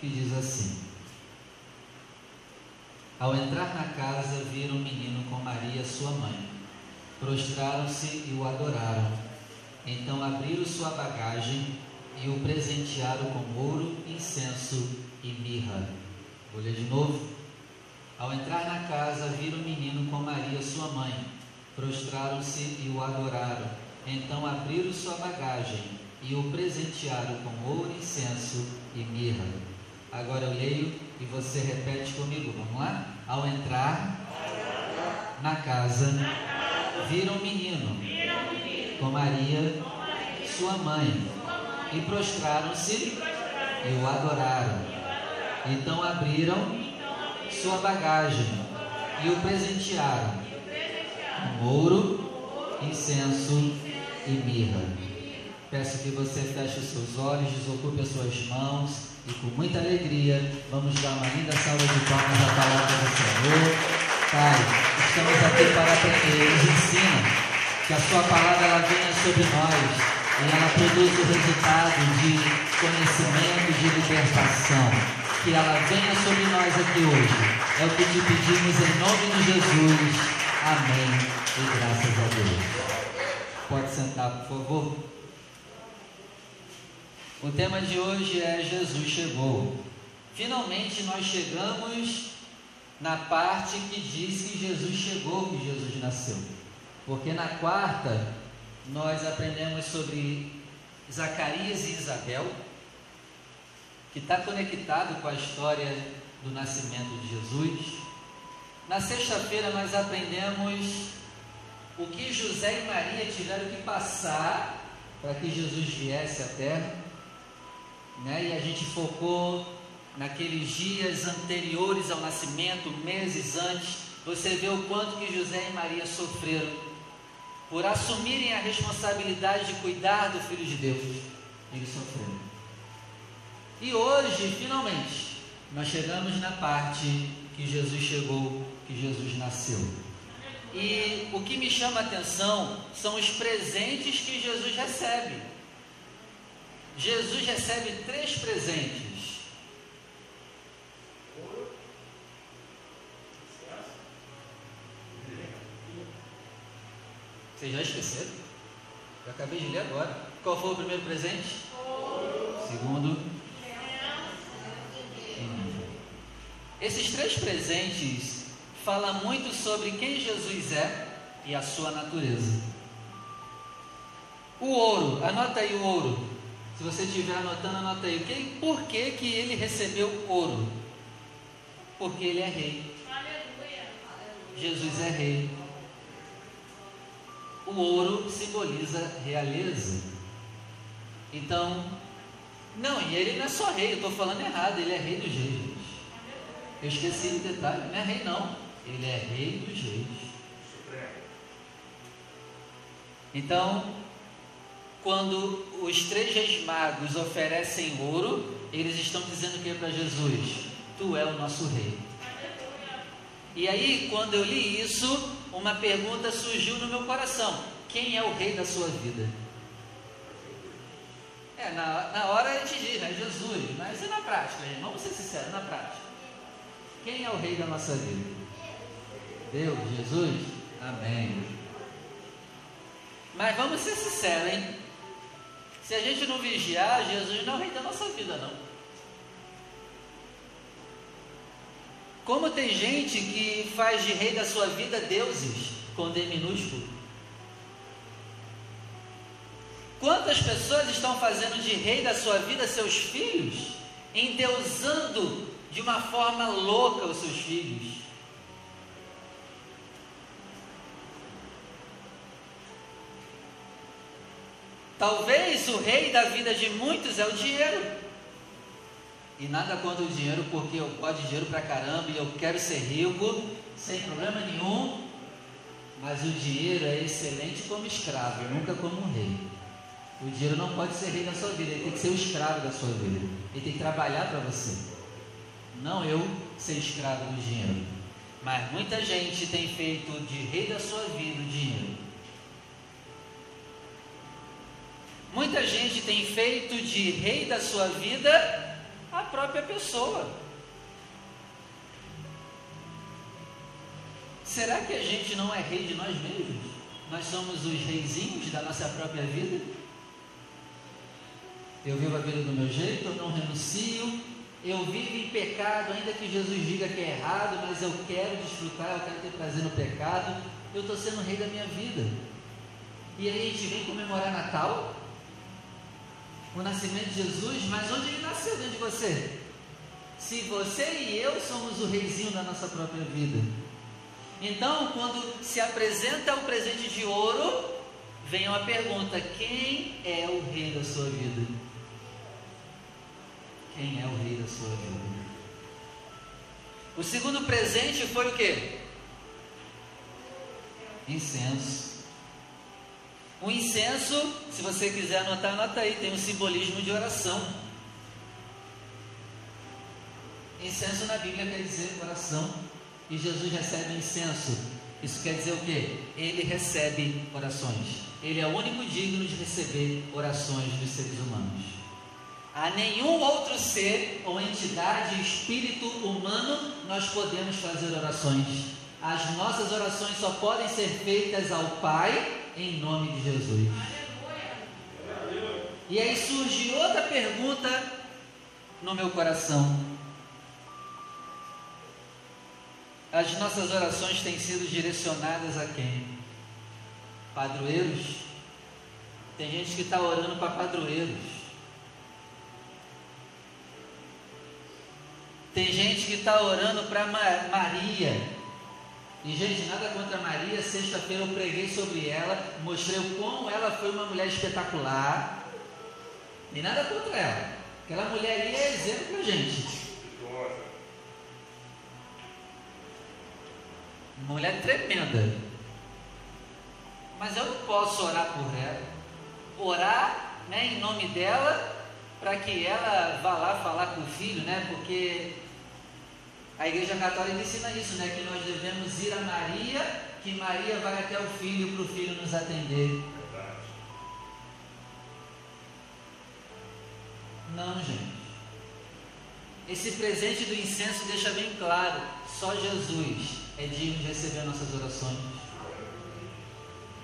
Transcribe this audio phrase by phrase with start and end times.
[0.00, 0.78] que diz assim:
[3.18, 6.48] Ao entrar na casa, viram um menino com Maria, sua mãe.
[7.18, 9.10] Prostraram-se e o adoraram.
[9.84, 11.78] Então abriram sua bagagem
[12.22, 14.88] e o presentearam com ouro, incenso
[15.22, 15.88] e mirra.
[16.52, 17.28] Vou ler de novo.
[18.18, 21.12] Ao entrar na casa, viram o menino com Maria, sua mãe.
[21.74, 23.68] Prostraram-se e o adoraram.
[24.06, 25.82] Então abriram sua bagagem
[26.22, 29.44] e o presentearam com ouro, incenso e mirra.
[30.10, 32.52] Agora eu leio e você repete comigo.
[32.56, 33.06] Vamos lá?
[33.26, 34.16] Ao entrar
[35.42, 36.12] na casa,
[37.10, 37.94] viram o menino
[38.98, 39.82] com Maria,
[40.46, 41.28] sua mãe,
[41.92, 43.18] e prostraram-se
[43.84, 44.78] e o adoraram.
[45.66, 46.56] Então abriram
[47.50, 48.46] sua bagagem
[49.24, 50.32] e o presentearam
[51.58, 53.74] com ouro, incenso
[54.26, 54.80] e mirra.
[55.70, 60.40] Peço que você feche os seus olhos, desocupe as suas mãos e com muita alegria
[60.70, 63.76] vamos dar uma linda salva de palmas à palavra do Senhor.
[64.32, 64.56] Pai,
[65.04, 67.20] estamos aqui para que nos ensina
[67.86, 72.32] que a sua palavra ela venha sobre nós e ela produz o resultado de
[72.80, 74.88] conhecimento, de libertação
[75.44, 77.36] que ela venha sobre nós aqui hoje.
[77.80, 80.16] É o que te pedimos em nome de Jesus.
[80.64, 81.10] Amém.
[81.58, 82.88] E graças a Deus.
[83.68, 85.17] Pode sentar, por favor.
[87.40, 89.76] O tema de hoje é Jesus chegou.
[90.34, 92.30] Finalmente nós chegamos
[93.00, 96.36] na parte que diz que Jesus chegou, que Jesus nasceu.
[97.06, 98.34] Porque na quarta
[98.88, 100.50] nós aprendemos sobre
[101.12, 102.44] Zacarias e Isabel
[104.12, 105.86] que está conectado com a história
[106.42, 108.02] do nascimento de Jesus.
[108.88, 111.10] Na sexta-feira nós aprendemos
[111.96, 114.76] o que José e Maria tiveram que passar
[115.22, 117.07] para que Jesus viesse à terra.
[118.24, 118.48] Né?
[118.48, 119.66] E a gente focou
[120.16, 124.08] naqueles dias anteriores ao nascimento, meses antes.
[124.26, 126.88] Você vê o quanto que José e Maria sofreram
[127.70, 131.22] por assumirem a responsabilidade de cuidar do Filho de Deus.
[131.72, 132.38] Eles sofreram.
[133.80, 139.78] E hoje, finalmente, nós chegamos na parte que Jesus chegou, que Jesus nasceu.
[140.74, 145.36] E o que me chama a atenção são os presentes que Jesus recebe.
[146.98, 149.38] Jesus recebe três presentes.
[157.56, 158.30] Vocês já esqueceram?
[159.26, 160.28] Eu acabei de ler agora.
[160.42, 161.66] Qual foi o primeiro presente?
[162.68, 163.16] Segundo,
[166.80, 168.44] Esses três presentes
[168.84, 171.08] falam muito sobre quem Jesus é
[171.44, 172.62] e a sua natureza.
[174.60, 176.27] O ouro, anota aí o ouro.
[176.78, 178.20] Se você estiver anotando, anota aí.
[178.20, 180.68] Que, por que, que ele recebeu ouro?
[181.98, 182.94] Porque ele é rei.
[183.10, 183.82] Aleluia.
[184.56, 185.50] Jesus é rei.
[187.66, 190.04] O ouro simboliza realeza.
[191.32, 191.84] Então,
[192.76, 195.32] não, e ele não é só rei, eu estou falando errado, ele é rei dos
[195.32, 195.60] reis.
[196.80, 198.56] Eu esqueci o detalhe, não é rei não,
[198.86, 200.06] ele é rei dos reis.
[203.34, 203.84] Então,
[205.08, 210.66] quando os três reis magos oferecem ouro, eles estão dizendo que para Jesus:
[210.98, 211.98] Tu é o nosso rei.
[213.56, 217.58] E aí, quando eu li isso, uma pergunta surgiu no meu coração:
[217.88, 219.26] Quem é o rei da sua vida?
[221.56, 223.16] É, na, na hora a gente diz, né?
[223.18, 224.82] Jesus, mas e na prática, gente?
[224.82, 226.02] Vamos ser sinceros, na prática.
[227.02, 228.30] Quem é o rei da nossa vida?
[229.54, 230.44] Deus, Jesus?
[230.82, 231.48] Amém.
[233.36, 234.77] Mas vamos ser sinceros, hein?
[235.88, 238.50] Se a gente não vigiar, Jesus não é o rei da nossa vida, não.
[242.26, 246.86] Como tem gente que faz de rei da sua vida deuses, com D minúsculo.
[249.98, 253.68] Quantas pessoas estão fazendo de rei da sua vida seus filhos,
[254.14, 257.94] endeusando de uma forma louca os seus filhos.
[264.98, 267.80] Talvez o rei da vida de muitos é o dinheiro.
[269.38, 272.58] E nada contra o dinheiro, porque eu gosto de dinheiro pra caramba e eu quero
[272.58, 273.44] ser rico,
[273.76, 275.06] sem problema nenhum.
[276.02, 279.36] Mas o dinheiro é excelente como escravo, nunca como um rei.
[280.20, 282.60] O dinheiro não pode ser rei da sua vida, ele tem que ser o escravo
[282.60, 283.24] da sua vida.
[283.54, 284.76] Ele tem que trabalhar para você.
[285.80, 286.26] Não eu
[286.58, 287.86] ser escravo do dinheiro.
[288.42, 292.07] Mas muita gente tem feito de rei da sua vida o dinheiro.
[295.38, 298.76] Muita gente tem feito de rei da sua vida
[299.12, 300.28] a própria pessoa.
[304.44, 306.56] Será que a gente não é rei de nós mesmos?
[307.08, 309.64] Nós somos os reizinhos da nossa própria vida?
[311.86, 314.20] Eu vivo a vida do meu jeito, eu não renuncio,
[314.64, 318.90] eu vivo em pecado, ainda que Jesus diga que é errado, mas eu quero desfrutar,
[318.90, 320.42] eu quero ter prazer no pecado,
[320.74, 322.04] eu estou sendo rei da minha vida.
[323.20, 324.97] E aí a gente vem comemorar Natal,
[326.58, 329.38] o nascimento de Jesus, mas onde ele nasceu dentro de você?
[330.18, 333.38] Se você e eu somos o reizinho da nossa própria vida.
[334.42, 337.64] Então, quando se apresenta o presente de ouro,
[338.28, 341.46] vem uma pergunta: quem é o rei da sua vida?
[343.76, 345.18] Quem é o rei da sua vida?
[346.96, 348.78] O segundo presente foi o que?
[351.08, 351.97] Incenso.
[353.40, 357.40] O incenso, se você quiser anotar, anota aí, tem um simbolismo de oração.
[360.62, 362.50] Incenso na Bíblia quer dizer oração.
[363.08, 364.58] E Jesus recebe incenso.
[365.02, 365.98] Isso quer dizer o quê?
[366.16, 368.08] Ele recebe orações.
[368.22, 371.78] Ele é o único digno de receber orações dos seres humanos.
[372.52, 378.64] A nenhum outro ser ou entidade, espírito humano, nós podemos fazer orações.
[379.00, 383.68] As nossas orações só podem ser feitas ao Pai em nome de Jesus.
[385.88, 387.92] E aí surge outra pergunta
[388.82, 389.78] no meu coração.
[393.12, 396.06] As nossas orações têm sido direcionadas a quem?
[397.34, 398.18] Padroeiros?
[399.38, 401.38] Tem gente que está orando para padroeiros.
[405.54, 408.37] Tem gente que está orando para Maria.
[409.24, 410.62] E, gente, nada contra Maria.
[410.62, 415.44] Sexta-feira eu preguei sobre ela, mostrei o ela foi uma mulher espetacular.
[416.52, 417.58] E nada contra ela.
[417.84, 419.78] Aquela mulher aí é exemplo para gente.
[424.26, 425.36] Mulher tremenda.
[427.18, 428.82] Mas eu não posso orar por ela.
[429.58, 431.76] Orar né, em nome dela,
[432.20, 434.66] para que ela vá lá falar com o filho, né?
[434.70, 435.34] Porque
[436.58, 438.08] a Igreja Católica ensina isso, né?
[438.08, 439.80] Que nós devemos ir a Maria,
[440.22, 443.00] que Maria vai até o filho para o filho nos atender.
[447.54, 448.18] Não, gente.
[449.68, 452.00] Esse presente do incenso deixa bem claro:
[452.40, 455.18] só Jesus é digno de receber nossas orações.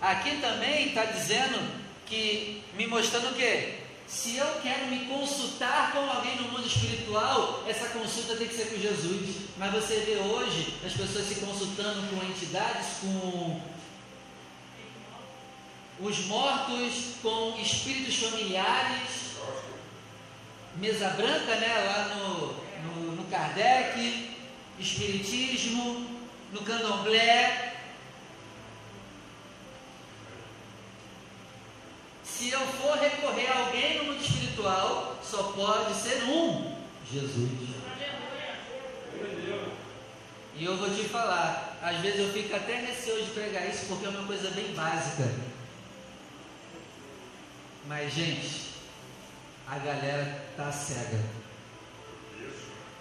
[0.01, 1.61] Aqui também está dizendo
[2.07, 3.84] que, me mostrando o quê?
[4.07, 8.67] Se eu quero me consultar com alguém no mundo espiritual, essa consulta tem que ser
[8.67, 9.37] com Jesus.
[9.57, 13.61] Mas você vê hoje as pessoas se consultando com entidades, com
[16.01, 19.25] os mortos, com espíritos familiares.
[20.77, 21.85] Mesa branca, né?
[21.87, 24.31] Lá no, no, no Kardec,
[24.79, 26.05] Espiritismo,
[26.53, 27.74] no Candomblé,
[32.37, 36.75] Se eu for recorrer a alguém no mundo espiritual, só pode ser um:
[37.11, 37.51] Jesus.
[40.57, 44.07] E eu vou te falar, às vezes eu fico até receoso de pregar isso porque
[44.07, 45.31] é uma coisa bem básica.
[47.87, 48.71] Mas, gente,
[49.69, 51.21] a galera tá cega.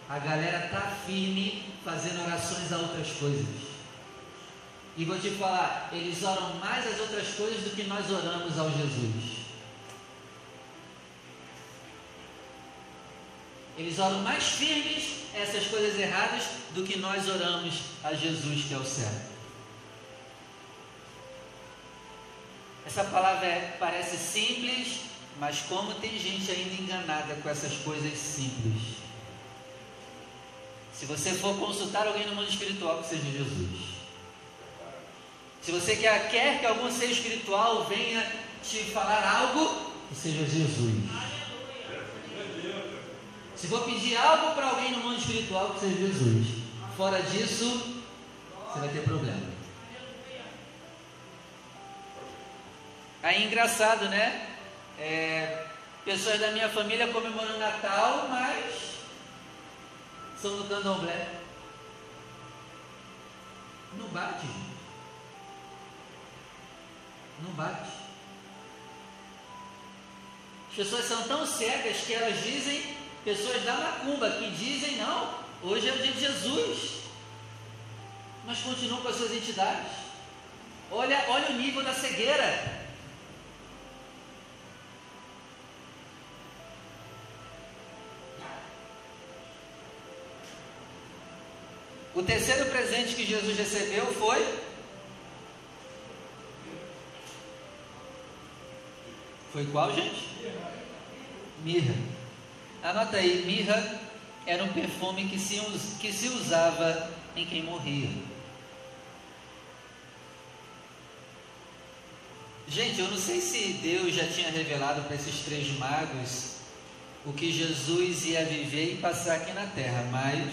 [0.09, 3.72] A galera tá firme fazendo orações a outras coisas.
[4.95, 8.69] E vou te falar, eles oram mais as outras coisas do que nós oramos ao
[8.69, 9.43] Jesus.
[13.75, 16.43] Eles oram mais firmes essas coisas erradas
[16.75, 17.73] do que nós oramos
[18.03, 19.11] a Jesus, que é o céu.
[22.85, 24.99] Essa palavra é, parece simples,
[25.39, 28.97] mas como tem gente ainda enganada com essas coisas simples.
[30.93, 33.92] Se você for consultar alguém no mundo espiritual, que seja Jesus.
[35.63, 38.21] Se você quer, quer que algum ser espiritual venha
[38.61, 40.93] te falar algo, que seja Jesus.
[43.55, 46.47] Se for pedir algo para alguém no mundo espiritual, que seja Jesus.
[46.97, 48.03] Fora disso,
[48.67, 49.53] você vai ter problema.
[53.23, 54.49] Aí engraçado, né?
[54.99, 55.65] É,
[56.03, 58.95] pessoas da minha família comemorando Natal, mas
[60.41, 61.29] são do candomblé.
[63.97, 64.72] Não bate, gente.
[67.43, 67.91] Não bate.
[70.69, 75.89] As pessoas são tão cegas que elas dizem, pessoas da macumba, que dizem, não, hoje
[75.89, 77.03] é o dia de Jesus.
[78.45, 79.91] Mas continuam com as suas entidades.
[80.89, 82.81] Olha, olha o nível da cegueira.
[92.15, 94.62] O terceiro presente que Jesus recebeu foi
[99.53, 100.27] Foi qual, gente?
[101.63, 101.93] Mirra.
[102.81, 104.01] Anota aí, mirra
[104.47, 105.59] era um perfume que se,
[106.01, 108.09] que se usava em quem morria.
[112.67, 116.53] Gente, eu não sei se Deus já tinha revelado para esses três magos
[117.23, 120.51] o que Jesus ia viver e passar aqui na terra, mas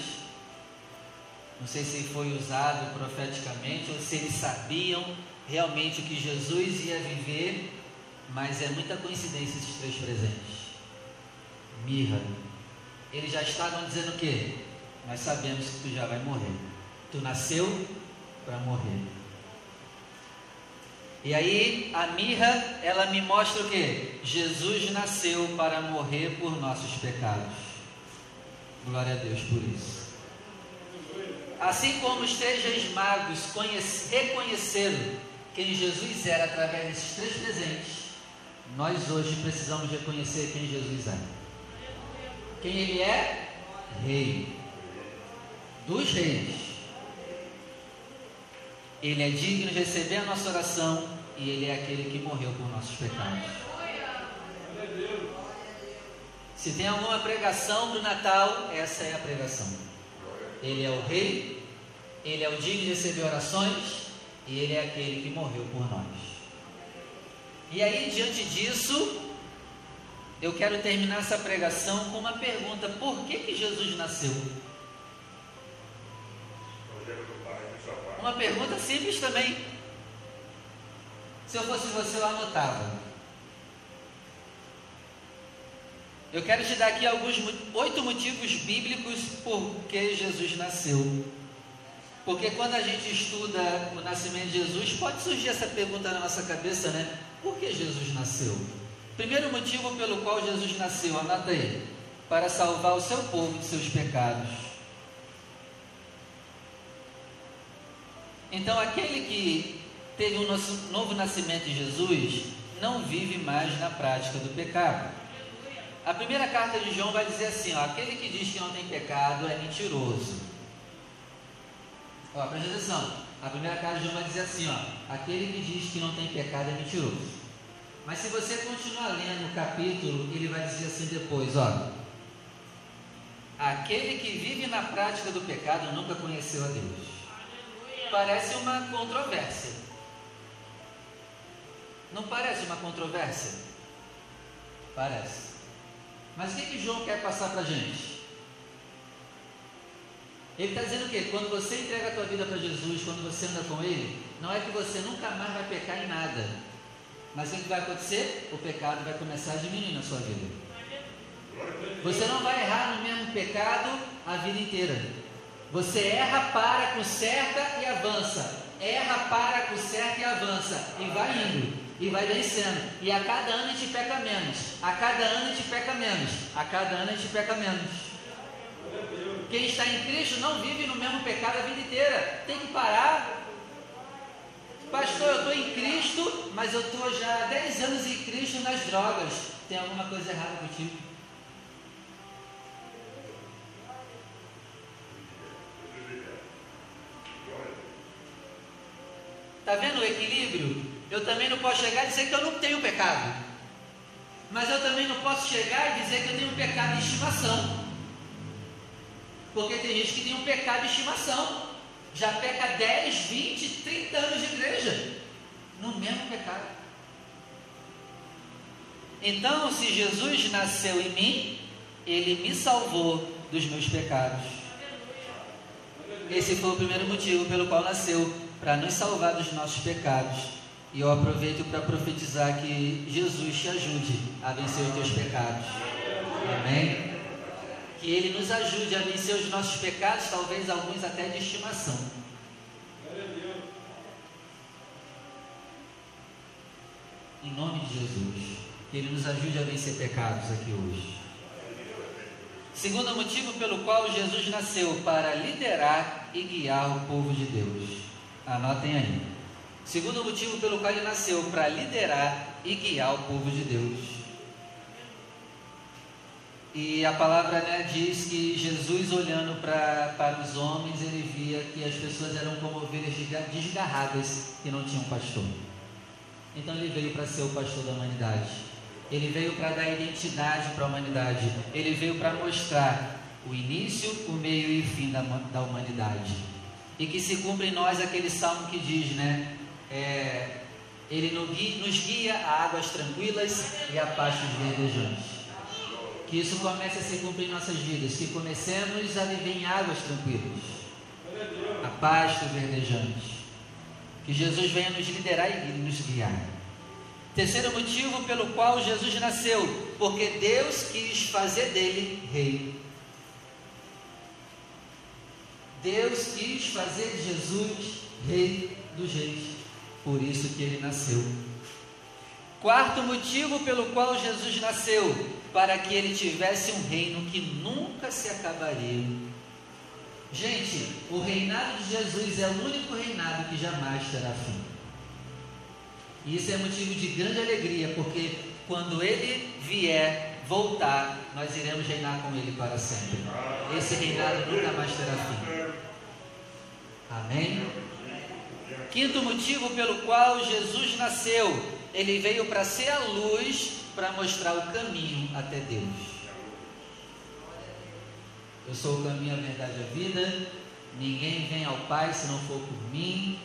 [1.59, 5.03] não sei se foi usado profeticamente ou se eles sabiam
[5.49, 7.80] realmente o que Jesus ia viver,
[8.35, 10.71] mas é muita coincidência esses três presentes.
[11.85, 12.21] Mirra.
[13.13, 14.55] Eles já estavam dizendo o quê?
[15.09, 16.53] Nós sabemos que tu já vai morrer.
[17.11, 17.87] Tu nasceu
[18.45, 19.01] para morrer.
[21.23, 24.21] E aí a mirra, ela me mostra o que?
[24.23, 27.53] Jesus nasceu para morrer por nossos pecados.
[28.87, 30.11] Glória a Deus por isso.
[31.61, 33.53] Assim como os três magos
[34.11, 34.99] reconheceram
[35.55, 38.01] quem Jesus era através desses três presentes,
[38.77, 41.19] nós hoje precisamos reconhecer quem Jesus é.
[42.63, 43.49] Quem ele é?
[44.05, 44.57] Rei.
[45.87, 46.55] Dos reis.
[49.03, 51.09] Ele é digno de receber a nossa oração
[51.39, 53.51] e ele é aquele que morreu por nossos pecados.
[56.57, 59.67] Se tem alguma pregação do Natal, essa é a pregação.
[60.63, 61.67] Ele é o rei,
[62.23, 64.09] ele é o digno de receber orações
[64.47, 66.40] e ele é aquele que morreu por nós.
[67.73, 69.21] E aí, diante disso,
[70.43, 74.35] eu quero terminar essa pregação com uma pergunta: por que, que Jesus nasceu?
[78.19, 79.57] Uma pergunta simples também.
[81.47, 82.99] Se eu fosse você, eu anotava.
[86.33, 87.37] Eu quero te dar aqui alguns
[87.75, 91.25] oito motivos bíblicos por que Jesus nasceu.
[92.25, 93.61] Porque quando a gente estuda
[93.97, 97.19] o nascimento de Jesus, pode surgir essa pergunta na nossa cabeça, né?
[97.43, 98.57] Por que Jesus nasceu?
[99.17, 101.87] Primeiro motivo pelo qual Jesus nasceu, anota aí,
[102.29, 104.49] para salvar o seu povo de seus pecados.
[108.53, 109.81] Então, aquele que
[110.17, 110.47] teve um
[110.91, 112.45] novo nascimento em Jesus,
[112.81, 115.11] não vive mais na prática do pecado.
[116.05, 118.85] A primeira carta de João vai dizer assim: ó, aquele que diz que não tem
[118.87, 120.41] pecado é mentiroso.
[122.35, 123.30] Ó, presta atenção.
[123.43, 126.29] A primeira carta de João vai dizer assim: ó, aquele que diz que não tem
[126.29, 127.41] pecado é mentiroso.
[128.07, 131.91] Mas se você continuar lendo o capítulo, ele vai dizer assim depois: ó,
[133.59, 137.09] aquele que vive na prática do pecado nunca conheceu a Deus.
[138.11, 139.71] Parece uma controvérsia.
[142.13, 143.53] Não parece uma controvérsia?
[144.95, 145.51] Parece.
[146.37, 148.10] Mas o que, que João quer passar para a gente?
[150.59, 151.29] Ele está dizendo o quê?
[151.31, 154.61] Quando você entrega a tua vida para Jesus, quando você anda com Ele, não é
[154.61, 156.47] que você nunca mais vai pecar em nada.
[157.35, 158.51] Mas o que vai acontecer?
[158.53, 160.53] O pecado vai começar a diminuir na sua vida.
[162.03, 165.01] Você não vai errar no mesmo pecado a vida inteira.
[165.73, 168.65] Você erra, para, conserta e avança.
[168.81, 170.95] Erra, para, conserta e avança.
[170.99, 172.91] E vai indo e vai vencendo.
[173.03, 174.57] E a cada ano a gente peca menos.
[174.83, 176.31] A cada ano a gente peca menos.
[176.57, 178.10] A cada ano a gente peca menos.
[179.51, 182.45] Quem está em Cristo não vive no mesmo pecado a vida inteira.
[182.47, 183.37] Tem que parar.
[184.93, 188.81] Pastor, eu estou em Cristo, mas eu estou já há 10 anos em Cristo nas
[188.87, 189.33] drogas.
[189.69, 190.97] Tem alguma coisa errada contigo?
[199.59, 200.85] Está vendo o equilíbrio?
[201.11, 203.35] Eu também não posso chegar e dizer que eu não tenho pecado.
[204.53, 207.80] Mas eu também não posso chegar e dizer que eu tenho um pecado de estimação.
[209.55, 211.71] Porque tem gente que tem um pecado de estimação.
[212.15, 215.13] Já peca 10, 20, 30 anos de igreja.
[215.81, 216.81] No mesmo pecado.
[219.23, 221.59] Então, se Jesus nasceu em mim,
[222.07, 224.41] ele me salvou dos meus pecados.
[226.31, 230.61] Esse foi o primeiro motivo pelo qual nasceu, para nos salvar dos nossos pecados.
[230.93, 235.67] E eu aproveito para profetizar que Jesus te ajude a vencer os teus pecados.
[236.59, 237.10] Amém?
[238.01, 241.99] Que Ele nos ajude a vencer os nossos pecados, talvez alguns até de estimação.
[247.45, 248.59] Em nome de Jesus.
[248.91, 251.21] Que Ele nos ajude a vencer pecados aqui hoje.
[252.75, 257.99] Segundo motivo pelo qual Jesus nasceu, para liderar e guiar o povo de Deus.
[258.47, 259.23] Anotem aí.
[259.85, 264.20] Segundo motivo pelo qual ele nasceu, para liderar e guiar o povo de Deus.
[266.73, 271.85] E a palavra né, diz que Jesus, olhando pra, para os homens, ele via que
[271.85, 273.15] as pessoas eram como ovelhas
[273.53, 275.43] desgarradas que não tinham pastor.
[276.57, 278.51] Então ele veio para ser o pastor da humanidade.
[279.11, 281.51] Ele veio para dar identidade para a humanidade.
[281.75, 286.33] Ele veio para mostrar o início, o meio e o fim da, da humanidade.
[287.01, 289.57] E que se cumpre em nós aquele salmo que diz, né?
[289.91, 290.59] É,
[291.11, 295.40] ele nos guia a águas tranquilas e a pastos verdejantes.
[296.31, 299.99] Que isso comece a se cumprir em nossas vidas, que comecemos a viver em águas
[299.99, 300.63] tranquilas,
[301.85, 303.41] a pastos verdejantes.
[304.25, 306.33] Que Jesus venha nos liderar e nos guiar.
[307.35, 309.67] Terceiro motivo pelo qual Jesus nasceu,
[309.99, 312.81] porque Deus quis fazer dele rei.
[315.83, 319.57] Deus quis fazer de Jesus rei dos reis,
[320.05, 321.25] por isso que ele nasceu.
[322.61, 328.29] Quarto motivo pelo qual Jesus nasceu, para que ele tivesse um reino que nunca se
[328.29, 329.05] acabaria.
[330.33, 334.61] Gente, o reinado de Jesus é o único reinado que jamais terá fim.
[336.25, 338.37] E isso é motivo de grande alegria, porque
[338.69, 343.19] quando ele vier voltar, nós iremos reinar com ele para sempre.
[343.77, 345.73] Esse reinado nunca mais terá fim.
[347.11, 347.67] Amém?
[348.93, 351.61] Quinto motivo pelo qual Jesus nasceu,
[351.93, 356.21] ele veio para ser a luz para mostrar o caminho até Deus.
[358.69, 360.47] Eu sou o caminho, a verdade e a vida.
[360.99, 363.39] Ninguém vem ao Pai se não for por mim.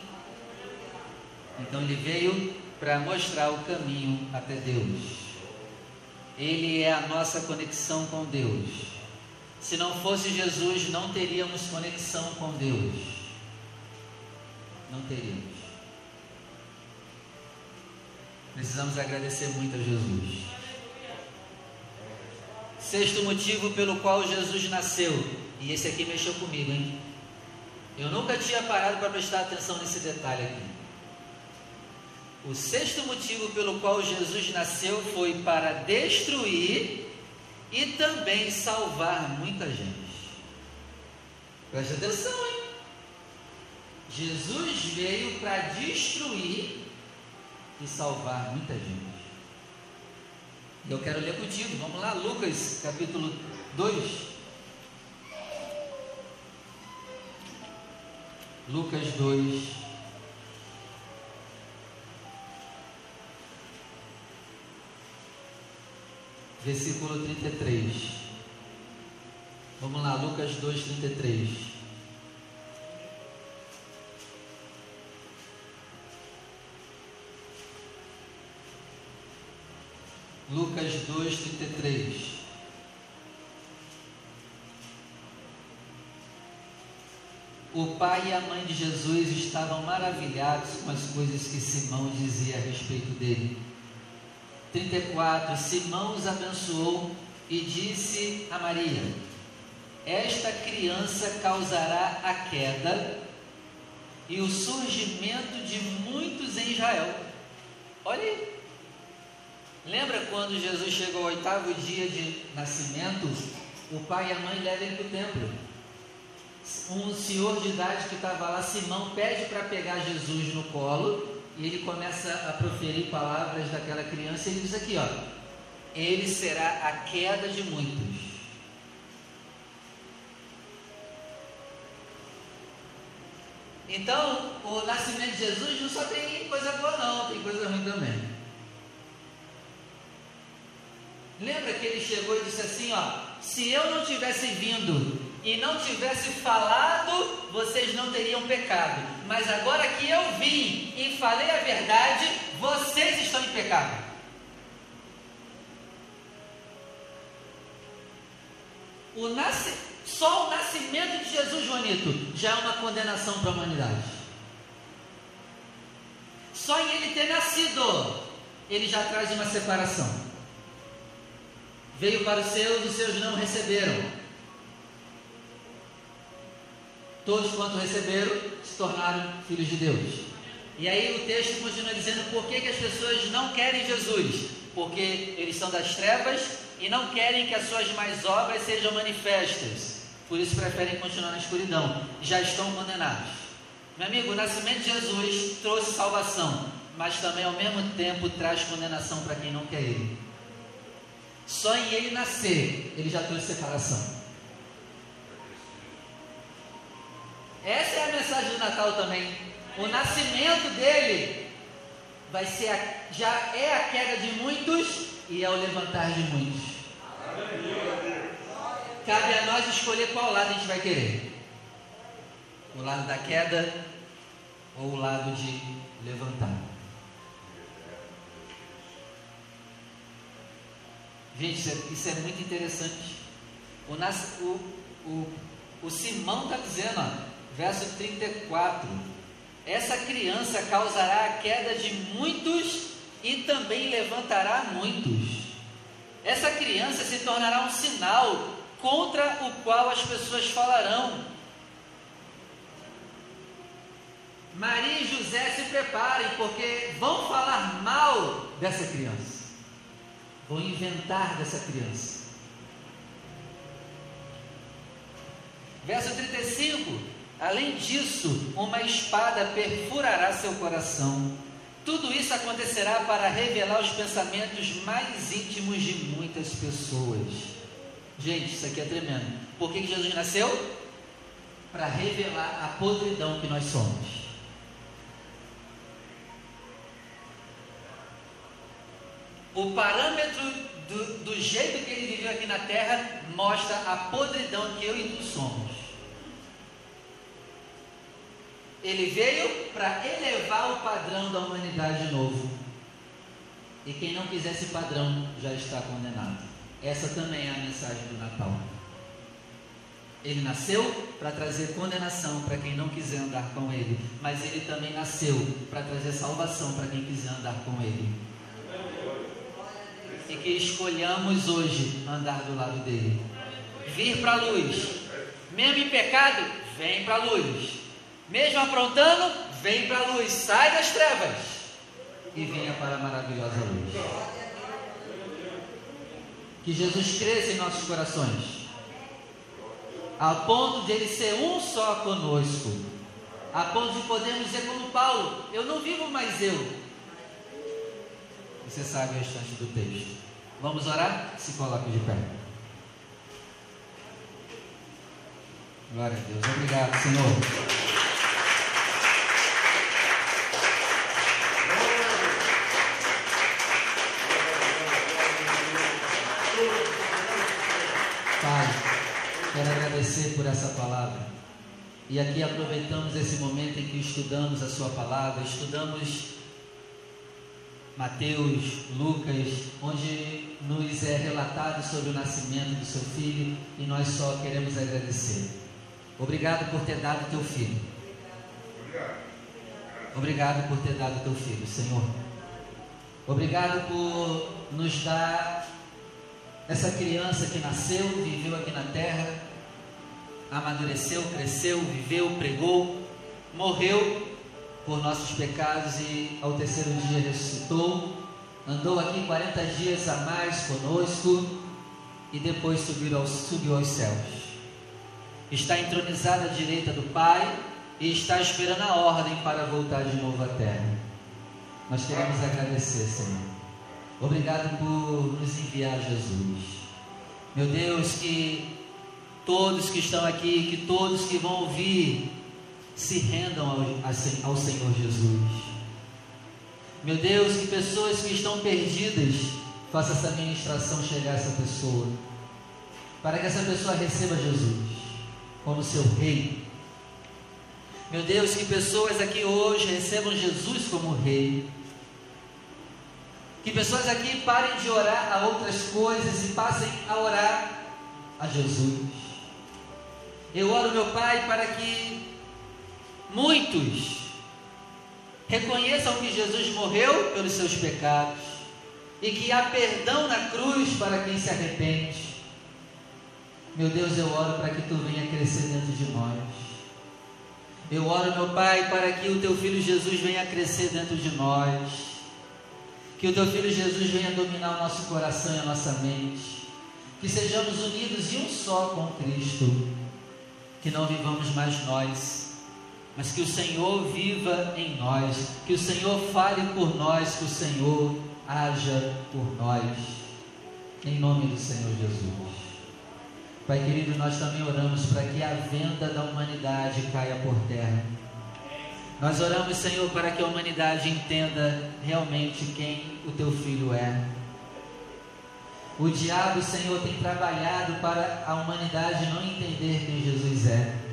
[1.58, 5.26] Então ele veio para mostrar o caminho até Deus.
[6.38, 8.68] Ele é a nossa conexão com Deus.
[9.60, 12.94] Se não fosse Jesus, não teríamos conexão com Deus.
[14.92, 15.55] Não teríamos.
[18.56, 20.46] Precisamos agradecer muito a Jesus.
[22.80, 25.12] Sexto motivo pelo qual Jesus nasceu.
[25.60, 26.98] E esse aqui mexeu comigo, hein?
[27.98, 30.62] Eu nunca tinha parado para prestar atenção nesse detalhe aqui.
[32.46, 37.10] O sexto motivo pelo qual Jesus nasceu foi para destruir
[37.70, 40.06] e também salvar muita gente.
[41.70, 42.62] Preste atenção, hein?
[44.10, 46.85] Jesus veio para destruir
[47.80, 49.16] e salvar muita gente.
[50.88, 51.76] Eu quero ler contigo.
[51.78, 53.32] Vamos lá, Lucas capítulo
[53.76, 54.26] 2.
[58.68, 59.86] Lucas 2.
[66.66, 67.92] versículo 33.
[69.80, 71.75] Vamos lá, Lucas 2, 33.
[80.48, 82.36] Lucas 2, 33.
[87.74, 92.56] O pai e a mãe de Jesus estavam maravilhados com as coisas que Simão dizia
[92.56, 93.58] a respeito dele.
[94.72, 97.10] 34: Simão os abençoou
[97.50, 99.02] e disse a Maria:
[100.06, 103.18] Esta criança causará a queda
[104.28, 107.12] e o surgimento de muitos em Israel.
[108.04, 108.55] Olha aí.
[109.86, 113.28] Lembra quando Jesus chegou ao oitavo dia de nascimento?
[113.92, 115.48] O pai e a mãe levam para o templo.
[116.90, 121.66] Um senhor de idade que estava lá, Simão, pede para pegar Jesus no colo e
[121.66, 125.06] ele começa a proferir palavras daquela criança e ele diz aqui, ó,
[125.94, 128.26] ele será a queda de muitos.
[133.88, 138.35] Então, o nascimento de Jesus não só tem coisa boa não, tem coisa ruim também.
[141.40, 145.78] Lembra que ele chegou e disse assim, ó, se eu não tivesse vindo e não
[145.78, 149.02] tivesse falado, vocês não teriam pecado.
[149.26, 152.26] Mas agora que eu vim e falei a verdade,
[152.58, 154.04] vocês estão em pecado.
[159.14, 159.86] O nasce...
[160.06, 164.04] Só o nascimento de Jesus, Joanito, já é uma condenação para a humanidade.
[166.54, 168.22] Só em ele ter nascido,
[168.70, 170.25] ele já traz uma separação.
[171.98, 173.94] Veio para os seus, os seus não receberam.
[177.24, 178.30] Todos quanto receberam
[178.62, 180.26] se tornaram filhos de Deus.
[180.78, 184.50] E aí o texto continua dizendo por que, que as pessoas não querem Jesus.
[184.74, 186.40] Porque eles são das trevas
[186.78, 190.02] e não querem que as suas mais obras sejam manifestas.
[190.28, 192.02] Por isso preferem continuar na escuridão.
[192.20, 193.30] Já estão condenados.
[193.96, 199.22] Meu amigo, o nascimento de Jesus trouxe salvação, mas também ao mesmo tempo traz condenação
[199.22, 200.18] para quem não quer Ele.
[201.46, 204.16] Só em ele nascer, ele já trouxe separação.
[207.64, 209.32] Essa é a mensagem do Natal também.
[209.78, 211.46] O nascimento dele
[212.32, 216.76] vai ser a, já é a queda de muitos e é o levantar de muitos.
[219.04, 221.32] Cabe a nós escolher qual lado a gente vai querer.
[222.76, 223.72] O lado da queda
[224.78, 225.60] ou o lado de
[226.04, 226.75] levantar.
[231.38, 233.16] Gente, isso é, isso é muito interessante.
[233.88, 234.60] O, o,
[235.06, 235.32] o,
[235.82, 238.88] o Simão está dizendo, ó, verso 34:
[239.66, 242.88] Essa criança causará a queda de muitos
[243.22, 245.46] e também levantará muitos.
[246.24, 251.24] Essa criança se tornará um sinal contra o qual as pessoas falarão.
[254.56, 259.35] Maria e José se preparem, porque vão falar mal dessa criança,
[260.48, 262.26] vão inventar dessa criança.
[265.86, 266.98] Verso 35:
[267.38, 271.36] Além disso, uma espada perfurará seu coração.
[271.84, 277.28] Tudo isso acontecerá para revelar os pensamentos mais íntimos de muitas pessoas.
[278.18, 279.38] Gente, isso aqui é tremendo.
[279.58, 280.76] Por que Jesus nasceu?
[281.70, 284.25] Para revelar a podridão que nós somos.
[289.56, 290.52] O parâmetro
[290.86, 295.16] do, do jeito que ele viveu aqui na terra mostra a podridão que eu e
[295.16, 295.72] tu somos.
[298.84, 302.50] Ele veio para elevar o padrão da humanidade de novo.
[303.86, 306.36] E quem não quiser esse padrão já está condenado.
[306.82, 308.52] Essa também é a mensagem do Natal.
[310.22, 310.84] Ele nasceu
[311.18, 315.34] para trazer condenação para quem não quiser andar com ele, mas ele também nasceu
[315.70, 318.25] para trazer salvação para quem quiser andar com ele
[320.46, 323.20] que escolhamos hoje andar do lado dele.
[323.96, 325.00] Vir para a luz.
[325.50, 327.70] Mesmo em pecado, vem para a luz.
[328.28, 330.30] Mesmo aprontando, vem para a luz.
[330.30, 331.36] Sai das trevas
[332.36, 334.06] e venha para a maravilhosa luz.
[336.64, 338.68] Que Jesus cresça em nossos corações,
[340.20, 342.72] a ponto de ele ser um só conosco,
[343.52, 346.72] a ponto de podermos dizer como Paulo: Eu não vivo mais eu,
[348.68, 350.26] você sabe o restante do texto.
[350.62, 351.34] Vamos orar?
[351.38, 352.14] Se coloque de pé.
[355.92, 356.56] Glória a Deus.
[356.56, 357.76] Obrigado, Senhor.
[368.42, 368.66] Pai,
[369.52, 371.26] quero agradecer por essa palavra.
[372.08, 376.35] E aqui aproveitamos esse momento em que estudamos a Sua palavra, estudamos
[377.96, 384.36] Mateus, Lucas, onde nos é relatado sobre o nascimento do seu filho e nós só
[384.42, 385.48] queremos agradecer.
[386.18, 387.80] Obrigado por ter dado teu filho.
[390.14, 392.02] Obrigado por ter dado teu filho, Senhor.
[393.26, 395.66] Obrigado por nos dar
[396.68, 399.26] essa criança que nasceu, viveu aqui na terra,
[400.50, 403.02] amadureceu, cresceu, viveu, pregou,
[403.54, 404.25] morreu
[404.86, 408.16] por nossos pecados e ao terceiro dia ressuscitou.
[408.66, 411.44] Andou aqui 40 dias a mais conosco
[412.32, 414.46] e depois subiu aos, subiu aos céus.
[415.50, 417.58] Está entronizado à direita do Pai
[418.00, 420.98] e está esperando a ordem para voltar de novo à terra.
[421.90, 423.56] Nós queremos agradecer, Senhor.
[424.20, 426.76] Obrigado por nos enviar Jesus.
[427.54, 428.76] Meu Deus, que
[429.44, 432.35] todos que estão aqui, que todos que vão ouvir
[432.96, 435.76] se rendam ao, ao Senhor Jesus.
[437.04, 439.52] Meu Deus, que pessoas que estão perdidas,
[439.92, 442.08] faça essa ministração chegar a essa pessoa,
[443.22, 444.96] para que essa pessoa receba Jesus
[445.64, 446.64] como seu Rei.
[448.10, 451.68] Meu Deus, que pessoas aqui hoje recebam Jesus como Rei.
[453.62, 457.82] Que pessoas aqui parem de orar a outras coisas e passem a orar
[458.38, 459.06] a Jesus.
[460.54, 462.35] Eu oro, meu Pai, para que
[463.34, 464.16] muitos
[465.48, 468.38] reconheçam que Jesus morreu pelos seus pecados
[469.22, 472.26] e que há perdão na cruz para quem se arrepende.
[473.76, 476.38] Meu Deus, eu oro para que tu venha crescer dentro de nós.
[477.90, 482.16] Eu oro, meu Pai, para que o teu filho Jesus venha crescer dentro de nós.
[483.18, 486.68] Que o teu filho Jesus venha dominar o nosso coração e a nossa mente.
[487.20, 489.88] Que sejamos unidos em um só com Cristo.
[490.82, 492.45] Que não vivamos mais nós,
[493.16, 497.48] mas que o Senhor viva em nós, que o Senhor fale por nós, que o
[497.48, 498.14] Senhor
[498.46, 499.96] haja por nós.
[501.04, 502.66] Em nome do Senhor Jesus.
[503.66, 508.04] Pai querido, nós também oramos para que a venda da humanidade caia por terra.
[509.20, 514.24] Nós oramos, Senhor, para que a humanidade entenda realmente quem o teu filho é.
[515.98, 521.05] O diabo, Senhor, tem trabalhado para a humanidade não entender quem Jesus é.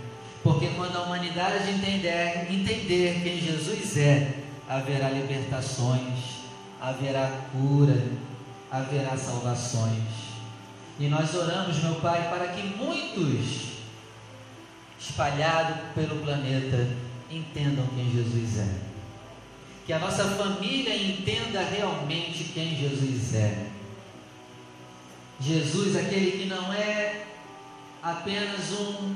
[0.43, 4.33] Porque quando a humanidade entender, entender quem Jesus é,
[4.67, 6.43] haverá libertações,
[6.81, 8.03] haverá cura,
[8.69, 10.03] haverá salvações.
[10.99, 13.73] E nós oramos, meu Pai, para que muitos
[14.99, 16.87] espalhados pelo planeta
[17.31, 18.93] entendam quem Jesus é.
[19.85, 23.67] Que a nossa família entenda realmente quem Jesus é.
[25.39, 27.25] Jesus, aquele que não é
[28.01, 29.15] apenas um,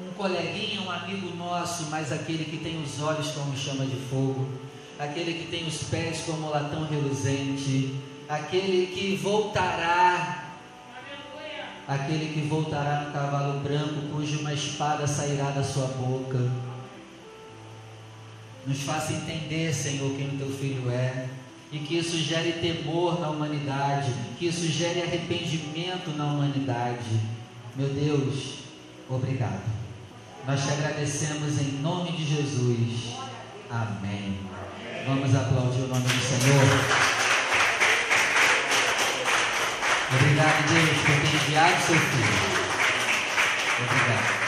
[0.00, 4.48] um coleguinha, um amigo nosso, mas aquele que tem os olhos como chama de fogo,
[4.98, 7.94] aquele que tem os pés como latão reluzente,
[8.28, 10.54] aquele que voltará,
[11.86, 16.50] aquele que voltará no cavalo branco, cuja uma espada sairá da sua boca.
[18.66, 21.28] Nos faça entender, Senhor, quem o teu filho é
[21.72, 27.18] e que isso gere temor na humanidade, que isso gere arrependimento na humanidade.
[27.74, 28.58] Meu Deus,
[29.08, 29.81] obrigado.
[30.44, 33.14] Nós te agradecemos em nome de Jesus.
[33.70, 34.40] Amém.
[35.06, 36.62] Vamos aplaudir o nome do Senhor.
[40.14, 42.62] Obrigado, Deus, por ter enviado seu filho.
[43.84, 44.41] Obrigado.